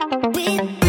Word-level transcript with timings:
With 0.00 0.83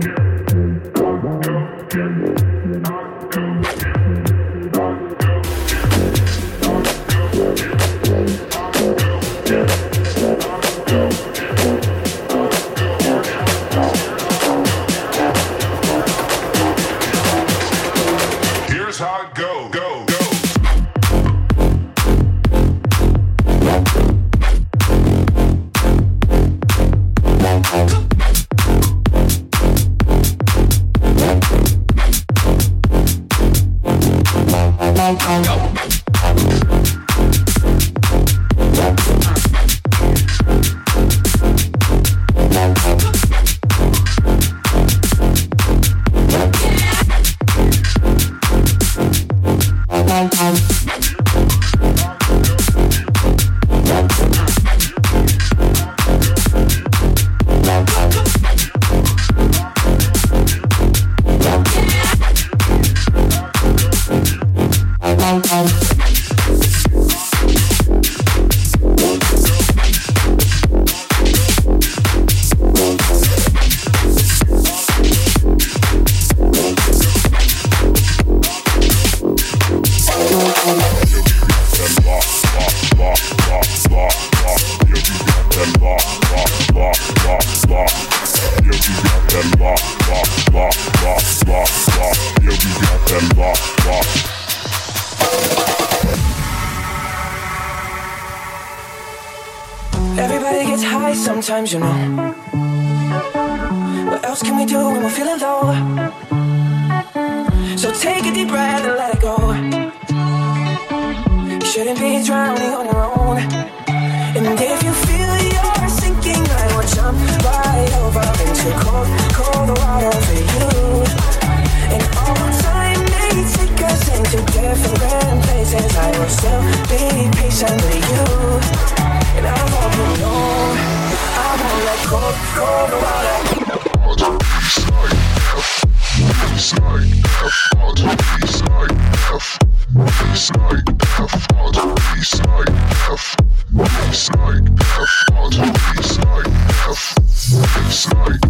California. 0.00 0.25
Hands, 148.04 148.45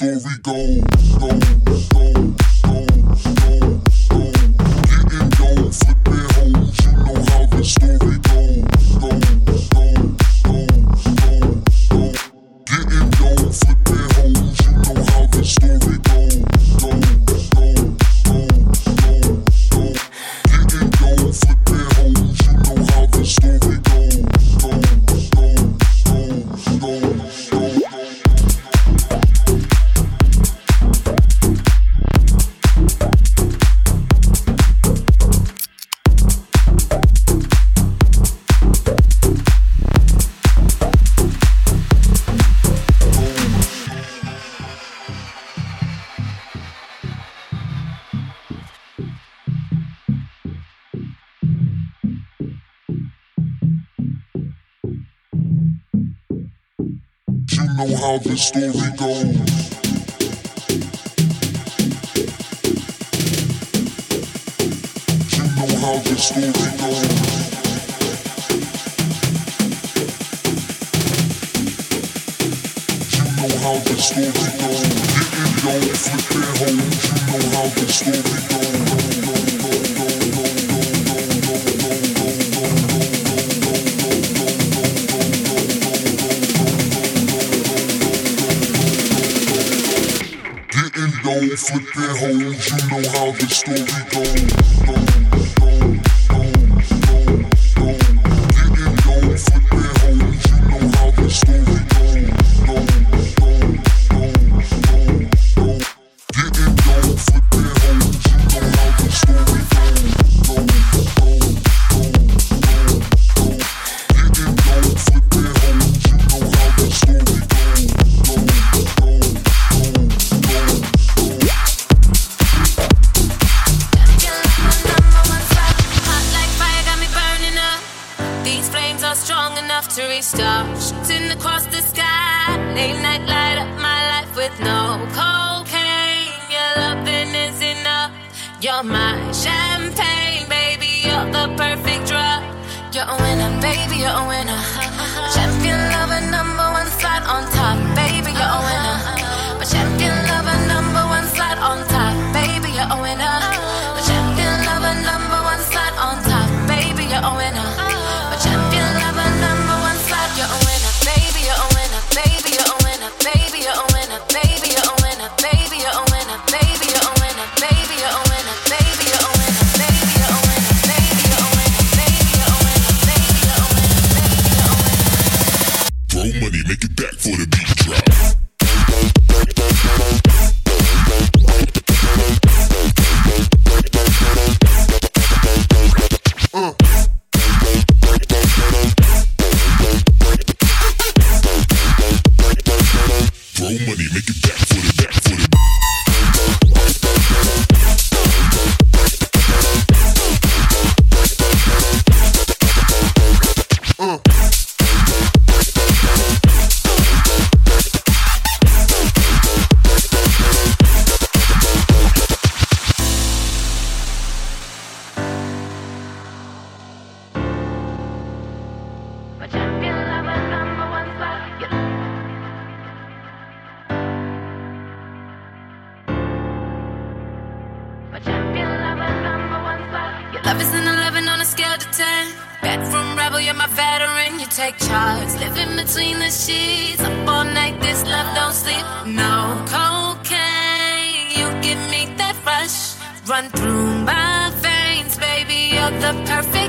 story 0.00 0.38
go 0.42 0.59
know 57.86 57.96
how 57.96 58.18
this 58.18 58.48
story 58.48 58.72
goes. 58.98 59.24
You 65.32 65.44
know 65.56 65.68
how 65.80 65.96
this 66.04 66.22
story 66.28 66.52
goes. 66.52 67.00
You 73.12 73.24
know 73.36 73.50
how 73.62 73.76
this 73.84 74.08
story 74.08 74.50
goes. 74.60 74.80
Getting 75.16 75.48
yo, 75.64 75.94
flipping 75.94 76.48
hoes. 76.58 76.70
You 76.70 77.32
know 77.32 77.42
how 77.56 77.66
this 77.76 77.92
story 77.98 78.40
goes. 78.48 78.89
Death 91.50 91.74
with 91.74 91.92
their 91.94 92.14
hoes, 92.14 92.70
you 92.70 92.76
know 92.90 93.10
how 93.10 93.32
the 93.32 93.48
story 93.48 93.84
goes. 94.12 94.59
run 243.26 243.48
through 243.50 244.04
my 244.04 244.50
veins, 244.56 245.16
baby. 245.18 245.74
You're 245.74 245.90
the 246.00 246.12
perfect. 246.26 246.59